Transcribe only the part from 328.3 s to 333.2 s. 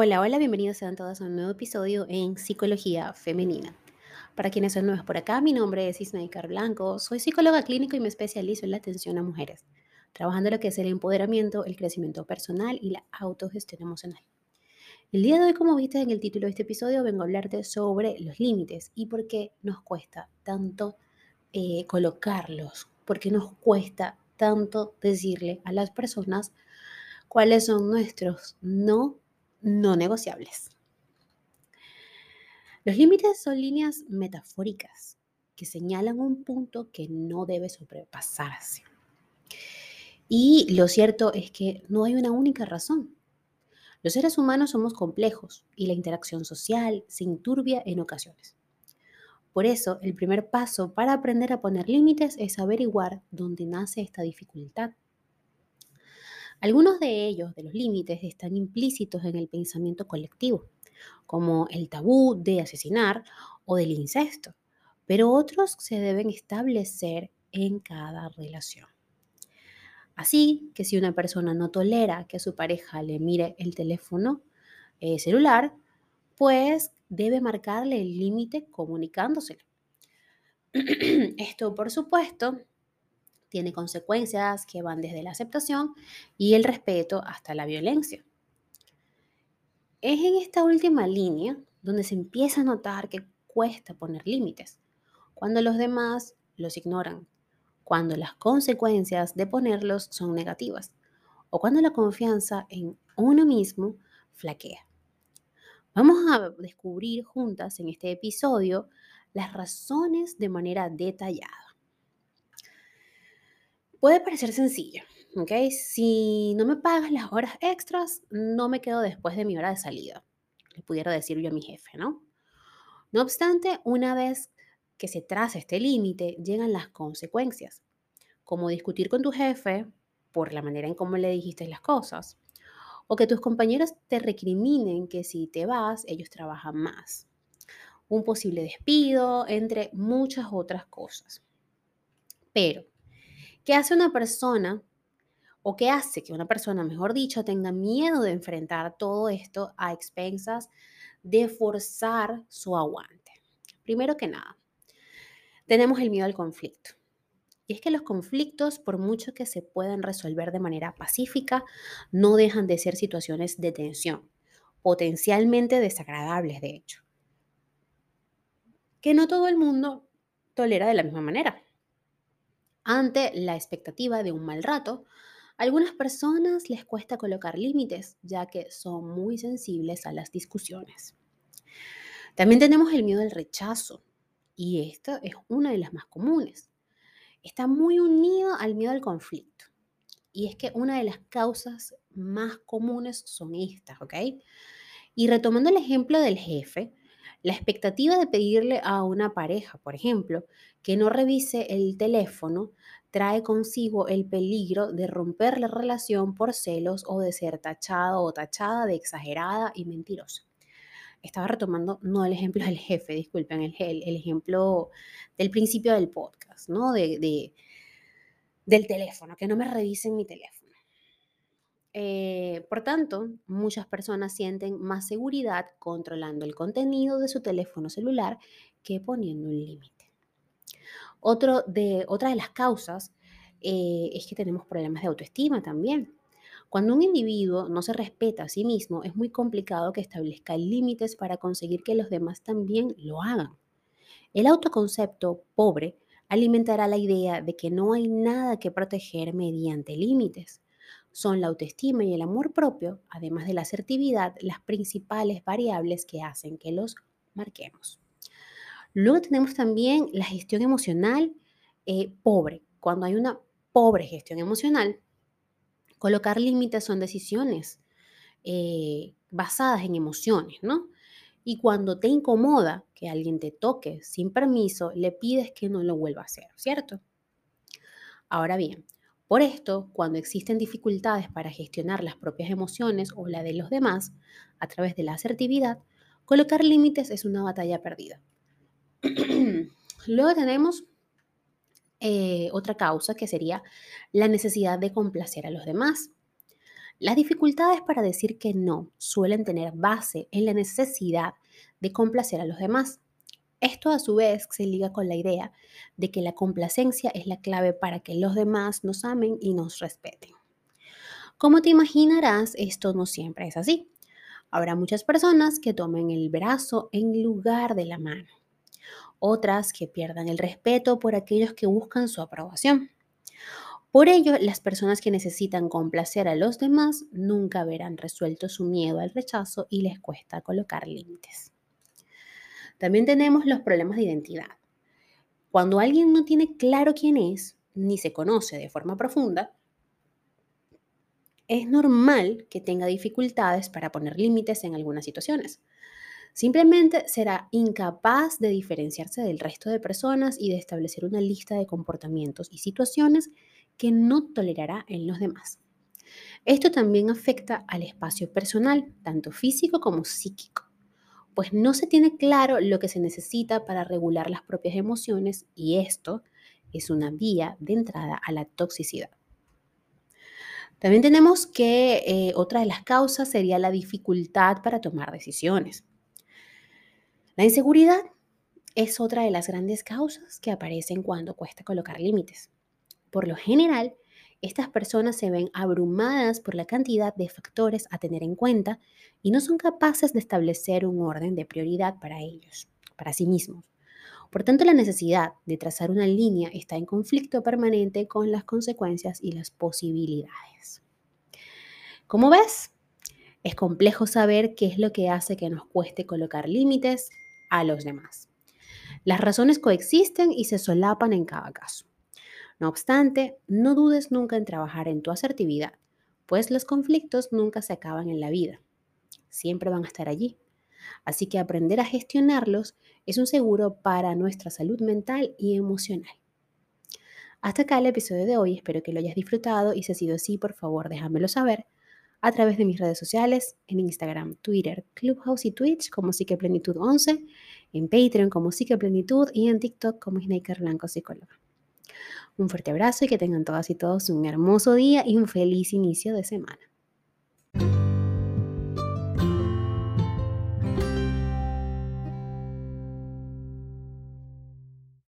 su miedo al rechazo y les cuesta colocar límites. También